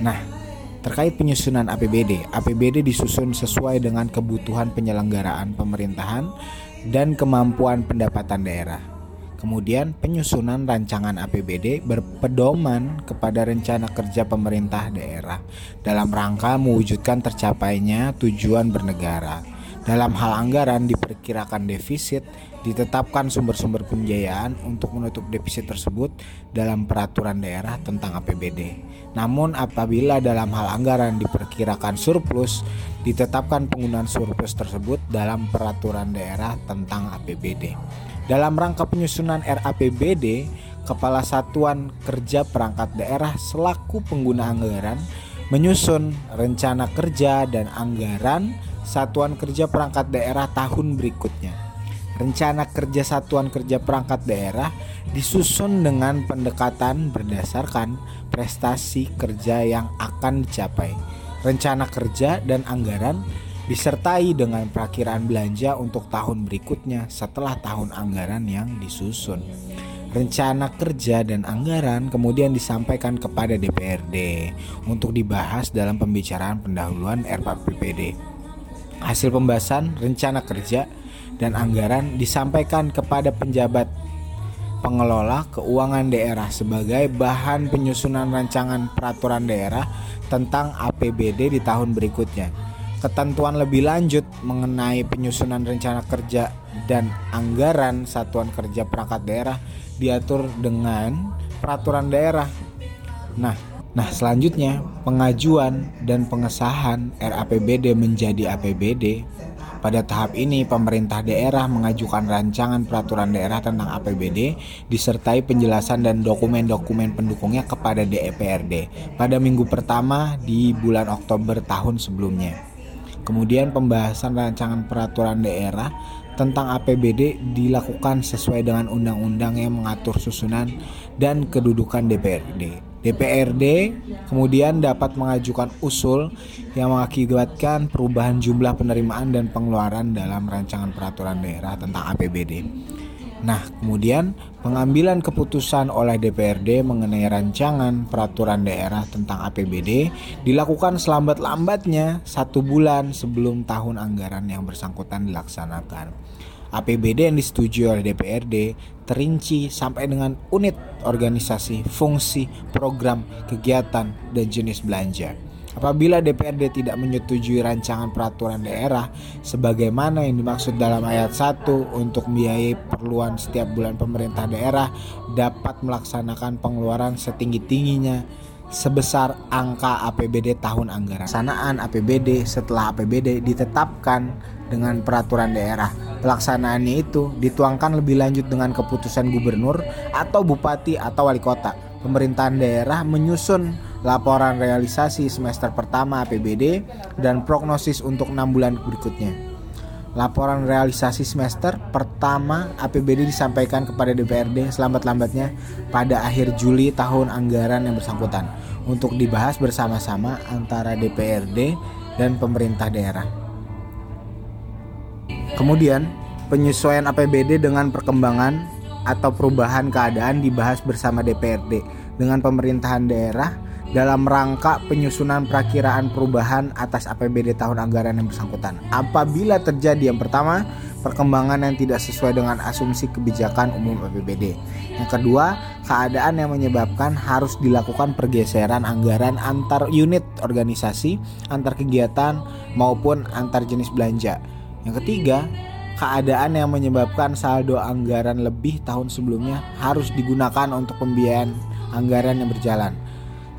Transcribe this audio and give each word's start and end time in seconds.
Nah, 0.00 0.16
terkait 0.80 1.12
penyusunan 1.20 1.68
APBD, 1.68 2.24
APBD 2.32 2.80
disusun 2.80 3.36
sesuai 3.36 3.84
dengan 3.84 4.08
kebutuhan 4.08 4.72
penyelenggaraan 4.72 5.52
pemerintahan 5.52 6.24
dan 6.88 7.12
kemampuan 7.12 7.84
pendapatan 7.84 8.40
daerah. 8.40 8.80
Kemudian 9.40 9.96
penyusunan 9.96 10.68
rancangan 10.68 11.16
APBD 11.16 11.80
berpedoman 11.80 13.00
kepada 13.08 13.48
rencana 13.48 13.88
kerja 13.88 14.28
pemerintah 14.28 14.92
daerah 14.92 15.40
dalam 15.80 16.12
rangka 16.12 16.60
mewujudkan 16.60 17.24
tercapainya 17.24 18.12
tujuan 18.20 18.68
bernegara. 18.68 19.59
Dalam 19.80 20.12
hal 20.12 20.36
anggaran 20.36 20.84
diperkirakan 20.84 21.64
defisit, 21.64 22.20
ditetapkan 22.60 23.32
sumber-sumber 23.32 23.80
pembiayaan 23.88 24.60
untuk 24.68 24.92
menutup 24.92 25.24
defisit 25.32 25.64
tersebut 25.64 26.12
dalam 26.52 26.84
peraturan 26.84 27.40
daerah 27.40 27.80
tentang 27.80 28.20
APBD. 28.20 28.76
Namun 29.16 29.56
apabila 29.56 30.20
dalam 30.20 30.52
hal 30.52 30.76
anggaran 30.76 31.16
diperkirakan 31.16 31.96
surplus, 31.96 32.60
ditetapkan 33.02 33.72
penggunaan 33.72 34.06
surplus 34.06 34.52
tersebut 34.52 35.00
dalam 35.08 35.48
peraturan 35.48 36.12
daerah 36.12 36.60
tentang 36.68 37.08
APBD. 37.16 37.72
Dalam 38.28 38.54
rangka 38.54 38.86
penyusunan 38.86 39.42
RAPBD, 39.42 40.46
Kepala 40.84 41.24
Satuan 41.24 41.92
Kerja 42.04 42.44
Perangkat 42.46 42.94
Daerah 42.94 43.34
selaku 43.36 44.04
pengguna 44.04 44.52
anggaran 44.52 45.00
menyusun 45.50 46.14
rencana 46.38 46.86
kerja 46.94 47.42
dan 47.50 47.66
anggaran 47.74 48.54
Satuan 48.90 49.38
Kerja 49.38 49.70
Perangkat 49.70 50.10
Daerah 50.10 50.50
tahun 50.50 50.98
berikutnya. 50.98 51.54
Rencana 52.18 52.66
kerja 52.74 53.06
Satuan 53.06 53.46
Kerja 53.46 53.78
Perangkat 53.78 54.26
Daerah 54.26 54.74
disusun 55.14 55.86
dengan 55.86 56.26
pendekatan 56.26 57.14
berdasarkan 57.14 57.94
prestasi 58.34 59.14
kerja 59.14 59.62
yang 59.62 59.94
akan 59.94 60.42
dicapai. 60.42 60.90
Rencana 61.46 61.86
kerja 61.86 62.42
dan 62.42 62.66
anggaran 62.66 63.22
disertai 63.70 64.34
dengan 64.34 64.66
perakiraan 64.66 65.30
belanja 65.30 65.78
untuk 65.78 66.10
tahun 66.10 66.42
berikutnya 66.50 67.06
setelah 67.06 67.62
tahun 67.62 67.94
anggaran 67.94 68.42
yang 68.50 68.82
disusun. 68.82 69.46
Rencana 70.10 70.74
kerja 70.74 71.22
dan 71.22 71.46
anggaran 71.46 72.10
kemudian 72.10 72.50
disampaikan 72.50 73.14
kepada 73.14 73.54
DPRD 73.54 74.50
untuk 74.90 75.14
dibahas 75.14 75.70
dalam 75.70 76.02
pembicaraan 76.02 76.58
pendahuluan 76.58 77.22
RPPD. 77.22 78.18
Hasil 79.00 79.32
pembahasan 79.32 79.96
rencana 79.96 80.44
kerja 80.44 80.86
dan 81.40 81.56
anggaran 81.56 82.20
disampaikan 82.20 82.92
kepada 82.92 83.32
penjabat 83.32 83.88
pengelola 84.84 85.44
keuangan 85.52 86.08
daerah 86.08 86.48
sebagai 86.52 87.08
bahan 87.12 87.68
penyusunan 87.68 88.28
rancangan 88.28 88.92
peraturan 88.92 89.44
daerah 89.44 89.84
tentang 90.28 90.72
APBD 90.76 91.52
di 91.52 91.60
tahun 91.60 91.92
berikutnya 91.92 92.70
ketentuan 93.00 93.56
lebih 93.56 93.88
lanjut 93.88 94.22
mengenai 94.44 95.02
penyusunan 95.08 95.64
rencana 95.64 96.04
kerja 96.04 96.52
dan 96.84 97.08
anggaran 97.32 98.04
satuan 98.04 98.52
kerja 98.52 98.84
perangkat 98.84 99.24
daerah 99.24 99.56
diatur 99.96 100.44
dengan 100.60 101.32
peraturan 101.64 102.12
daerah. 102.12 102.48
Nah, 103.40 103.56
nah 103.90 104.06
selanjutnya 104.06 104.78
pengajuan 105.02 105.90
dan 106.06 106.26
pengesahan 106.30 107.10
RAPBD 107.18 107.94
menjadi 107.98 108.54
APBD. 108.54 109.26
Pada 109.80 110.04
tahap 110.04 110.36
ini 110.36 110.68
pemerintah 110.68 111.24
daerah 111.24 111.64
mengajukan 111.64 112.28
rancangan 112.28 112.84
peraturan 112.84 113.32
daerah 113.32 113.64
tentang 113.64 113.88
APBD 113.88 114.52
disertai 114.92 115.40
penjelasan 115.40 116.04
dan 116.04 116.20
dokumen-dokumen 116.20 117.16
pendukungnya 117.16 117.64
kepada 117.64 118.04
DPRD 118.04 118.92
pada 119.16 119.40
minggu 119.40 119.64
pertama 119.64 120.36
di 120.36 120.76
bulan 120.76 121.08
Oktober 121.08 121.64
tahun 121.64 121.96
sebelumnya. 121.96 122.60
Kemudian 123.24 123.72
pembahasan 123.72 124.36
rancangan 124.36 124.84
peraturan 124.84 125.40
daerah 125.40 125.88
tentang 126.36 126.76
APBD 126.76 127.40
dilakukan 127.56 128.20
sesuai 128.20 128.64
dengan 128.64 128.84
undang-undang 128.92 129.56
yang 129.56 129.80
mengatur 129.80 130.20
susunan 130.20 130.68
dan 131.16 131.48
kedudukan 131.48 132.04
DPRD. 132.04 132.89
DPRD 133.00 133.64
kemudian 134.28 134.84
dapat 134.84 135.16
mengajukan 135.16 135.72
usul 135.80 136.28
yang 136.76 136.92
mengakibatkan 136.92 137.88
perubahan 137.88 138.38
jumlah 138.38 138.76
penerimaan 138.76 139.32
dan 139.32 139.48
pengeluaran 139.48 140.12
dalam 140.12 140.44
rancangan 140.44 140.92
peraturan 140.92 141.40
daerah 141.40 141.80
tentang 141.80 142.04
APBD. 142.12 142.52
Nah, 143.40 143.64
kemudian 143.80 144.36
pengambilan 144.60 145.24
keputusan 145.24 145.88
oleh 145.88 146.20
DPRD 146.20 146.84
mengenai 146.84 147.24
rancangan 147.24 148.04
peraturan 148.04 148.68
daerah 148.68 149.08
tentang 149.08 149.48
APBD 149.48 150.12
dilakukan 150.44 151.00
selambat-lambatnya 151.00 152.20
satu 152.28 152.60
bulan 152.60 153.16
sebelum 153.16 153.64
tahun 153.64 153.96
anggaran 153.96 154.44
yang 154.44 154.68
bersangkutan 154.68 155.32
dilaksanakan. 155.32 156.12
APBD 156.70 157.30
yang 157.30 157.36
disetujui 157.38 157.86
oleh 157.86 158.02
DPRD 158.02 158.74
terinci 159.06 159.66
sampai 159.70 160.06
dengan 160.06 160.38
unit 160.54 161.02
organisasi, 161.02 161.82
fungsi, 161.82 162.46
program, 162.70 163.26
kegiatan, 163.50 164.10
dan 164.30 164.46
jenis 164.46 164.86
belanja. 164.86 165.34
Apabila 165.70 166.18
DPRD 166.18 166.82
tidak 166.82 166.98
menyetujui 166.98 167.62
rancangan 167.62 168.10
peraturan 168.10 168.66
daerah 168.66 169.06
sebagaimana 169.46 170.26
yang 170.26 170.42
dimaksud 170.42 170.74
dalam 170.74 171.06
ayat 171.06 171.30
1 171.30 171.62
untuk 171.94 172.26
biayai 172.26 172.74
perluan 172.90 173.38
setiap 173.38 173.70
bulan 173.70 173.94
pemerintah 173.94 174.50
daerah 174.50 174.90
dapat 175.38 175.78
melaksanakan 175.86 176.58
pengeluaran 176.58 177.14
setinggi-tingginya 177.14 178.26
sebesar 178.70 179.34
angka 179.50 180.10
APBD 180.10 180.58
tahun 180.58 180.90
anggaran. 180.90 181.30
Pelaksanaan 181.30 181.78
APBD 181.82 182.42
setelah 182.46 182.90
APBD 182.90 183.38
ditetapkan 183.38 184.26
dengan 184.70 185.02
peraturan 185.06 185.54
daerah. 185.54 186.09
Pelaksanaannya 186.20 186.94
itu 187.00 187.32
dituangkan 187.40 187.96
lebih 187.96 188.20
lanjut 188.20 188.46
dengan 188.48 188.76
keputusan 188.76 189.32
gubernur 189.32 189.80
atau 190.12 190.44
bupati 190.44 191.00
atau 191.00 191.28
wali 191.28 191.40
kota. 191.40 191.72
Pemerintahan 192.00 192.56
daerah 192.56 193.04
menyusun 193.04 193.90
laporan 194.00 194.56
realisasi 194.56 195.28
semester 195.28 195.72
pertama 195.72 196.24
APBD, 196.24 196.84
dan 197.20 197.44
prognosis 197.44 198.00
untuk 198.00 198.32
enam 198.32 198.52
bulan 198.52 198.80
berikutnya. 198.80 199.32
Laporan 200.18 200.66
realisasi 200.66 201.22
semester 201.22 201.78
pertama 201.94 202.74
APBD 202.82 203.30
disampaikan 203.30 203.86
kepada 203.86 204.10
DPRD 204.10 204.74
selambat-lambatnya 204.74 205.54
pada 205.94 206.26
akhir 206.26 206.58
Juli 206.58 206.90
tahun 206.90 207.30
anggaran 207.30 207.86
yang 207.86 207.94
bersangkutan 207.94 208.42
untuk 208.90 209.14
dibahas 209.14 209.54
bersama-sama 209.62 210.42
antara 210.50 210.98
DPRD 210.98 211.78
dan 212.18 212.42
pemerintah 212.42 212.90
daerah. 212.90 213.49
Kemudian, 215.60 216.08
penyesuaian 216.48 217.04
APBD 217.04 217.60
dengan 217.60 217.92
perkembangan 217.92 218.64
atau 219.04 219.28
perubahan 219.28 219.92
keadaan 219.92 220.40
dibahas 220.40 220.80
bersama 220.80 221.20
DPRD 221.20 221.84
dengan 222.16 222.40
pemerintahan 222.40 223.04
daerah 223.04 223.52
dalam 223.92 224.24
rangka 224.24 224.80
penyusunan 224.88 225.44
perakiraan 225.44 226.14
perubahan 226.16 226.72
atas 226.80 227.04
APBD 227.10 227.58
tahun 227.60 227.76
anggaran 227.76 228.16
yang 228.16 228.32
bersangkutan. 228.32 228.80
Apabila 228.88 229.60
terjadi 229.60 230.14
yang 230.14 230.16
pertama, 230.16 230.64
perkembangan 231.04 231.60
yang 231.60 231.76
tidak 231.76 232.00
sesuai 232.00 232.40
dengan 232.40 232.56
asumsi 232.64 233.12
kebijakan 233.12 233.76
umum 233.76 234.00
APBD. 234.08 234.56
Yang 234.96 235.08
kedua, 235.12 235.60
keadaan 235.84 236.40
yang 236.40 236.56
menyebabkan 236.56 237.12
harus 237.12 237.58
dilakukan 237.60 238.16
pergeseran 238.16 238.88
anggaran 238.88 239.36
antar 239.36 239.92
unit 239.92 240.24
organisasi, 240.40 241.20
antar 241.52 241.76
kegiatan 241.76 242.40
maupun 242.78 243.28
antar 243.36 243.66
jenis 243.68 243.90
belanja. 243.92 244.40
Yang 244.84 245.04
ketiga, 245.04 245.44
keadaan 246.00 246.56
yang 246.56 246.72
menyebabkan 246.72 247.36
saldo 247.36 247.76
anggaran 247.76 248.40
lebih 248.40 248.80
tahun 248.88 249.12
sebelumnya 249.12 249.60
harus 249.76 250.08
digunakan 250.16 250.72
untuk 250.72 250.96
pembiayaan 250.96 251.52
anggaran 251.92 252.40
yang 252.40 252.48
berjalan. 252.48 252.96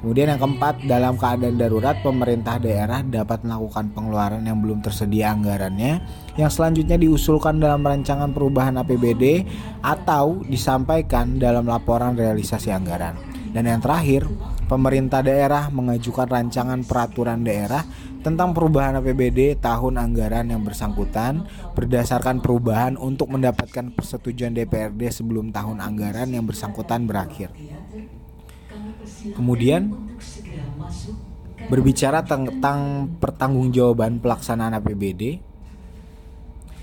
Kemudian 0.01 0.33
yang 0.33 0.41
keempat, 0.41 0.81
dalam 0.89 1.13
keadaan 1.13 1.61
darurat 1.61 1.93
pemerintah 2.01 2.57
daerah 2.57 3.05
dapat 3.05 3.45
melakukan 3.45 3.93
pengeluaran 3.93 4.41
yang 4.41 4.57
belum 4.57 4.81
tersedia 4.81 5.29
anggarannya 5.29 6.01
yang 6.41 6.49
selanjutnya 6.49 6.97
diusulkan 6.97 7.61
dalam 7.61 7.85
rancangan 7.85 8.33
perubahan 8.33 8.81
APBD 8.81 9.45
atau 9.85 10.41
disampaikan 10.49 11.37
dalam 11.37 11.69
laporan 11.69 12.17
realisasi 12.17 12.73
anggaran. 12.73 13.13
Dan 13.53 13.69
yang 13.69 13.77
terakhir, 13.77 14.25
pemerintah 14.71 15.19
daerah 15.19 15.67
mengajukan 15.67 16.31
rancangan 16.31 16.87
peraturan 16.87 17.43
daerah 17.43 17.83
tentang 18.23 18.55
perubahan 18.55 19.03
APBD 19.03 19.59
tahun 19.59 19.99
anggaran 19.99 20.47
yang 20.47 20.63
bersangkutan 20.63 21.43
berdasarkan 21.75 22.39
perubahan 22.39 22.95
untuk 22.95 23.27
mendapatkan 23.35 23.91
persetujuan 23.91 24.55
DPRD 24.55 25.11
sebelum 25.11 25.51
tahun 25.51 25.83
anggaran 25.83 26.31
yang 26.31 26.47
bersangkutan 26.47 27.03
berakhir. 27.03 27.51
Kemudian 29.35 29.91
berbicara 31.67 32.23
tentang 32.23 33.11
pertanggungjawaban 33.19 34.23
pelaksanaan 34.23 34.79
APBD, 34.79 35.43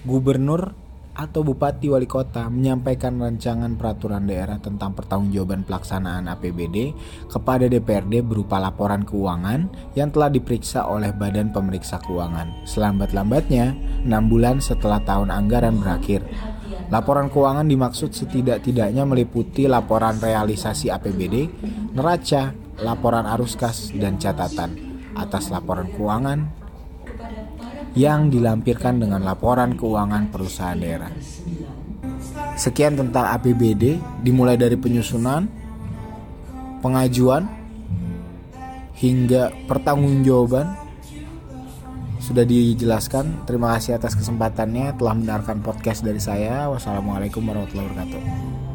Gubernur 0.05 0.77
atau 1.19 1.43
bupati 1.43 1.91
wali 1.91 2.07
kota 2.07 2.47
menyampaikan 2.47 3.19
rancangan 3.19 3.75
peraturan 3.75 4.31
daerah 4.31 4.63
tentang 4.63 4.95
pertanggungjawaban 4.95 5.67
pelaksanaan 5.67 6.31
APBD 6.31 6.95
kepada 7.27 7.67
DPRD 7.67 8.23
berupa 8.23 8.63
laporan 8.63 9.03
keuangan 9.03 9.67
yang 9.99 10.15
telah 10.15 10.31
diperiksa 10.31 10.87
oleh 10.87 11.11
Badan 11.11 11.51
Pemeriksa 11.51 11.99
Keuangan 11.99 12.63
selambat-lambatnya 12.63 13.75
6 14.07 14.31
bulan 14.31 14.63
setelah 14.63 15.03
tahun 15.03 15.35
anggaran 15.35 15.83
berakhir. 15.83 16.23
Laporan 16.89 17.29
keuangan 17.29 17.69
dimaksud 17.69 18.15
setidak-tidaknya 18.15 19.05
meliputi 19.05 19.69
laporan 19.69 20.17
realisasi 20.17 20.89
APBD, 20.89 21.51
neraca, 21.93 22.57
laporan 22.81 23.29
arus 23.29 23.61
kas, 23.61 23.93
dan 23.93 24.17
catatan 24.17 24.73
atas 25.13 25.51
laporan 25.51 25.91
keuangan 25.93 26.49
yang 27.99 28.31
dilampirkan 28.31 29.03
dengan 29.03 29.27
laporan 29.27 29.75
keuangan 29.75 30.31
perusahaan 30.31 30.79
daerah. 30.79 31.11
Sekian 32.55 32.95
tentang 32.95 33.35
APBD, 33.35 33.99
dimulai 34.23 34.55
dari 34.55 34.79
penyusunan, 34.79 35.51
pengajuan, 36.79 37.51
hingga 38.95 39.51
pertanggungjawaban 39.67 40.79
sudah 42.23 42.47
dijelaskan. 42.47 43.47
Terima 43.51 43.75
kasih 43.75 43.99
atas 43.99 44.15
kesempatannya 44.15 44.95
telah 44.95 45.15
mendengarkan 45.19 45.59
podcast 45.59 46.07
dari 46.07 46.23
saya. 46.23 46.71
Wassalamualaikum 46.71 47.43
warahmatullahi 47.43 47.89
wabarakatuh. 47.91 48.68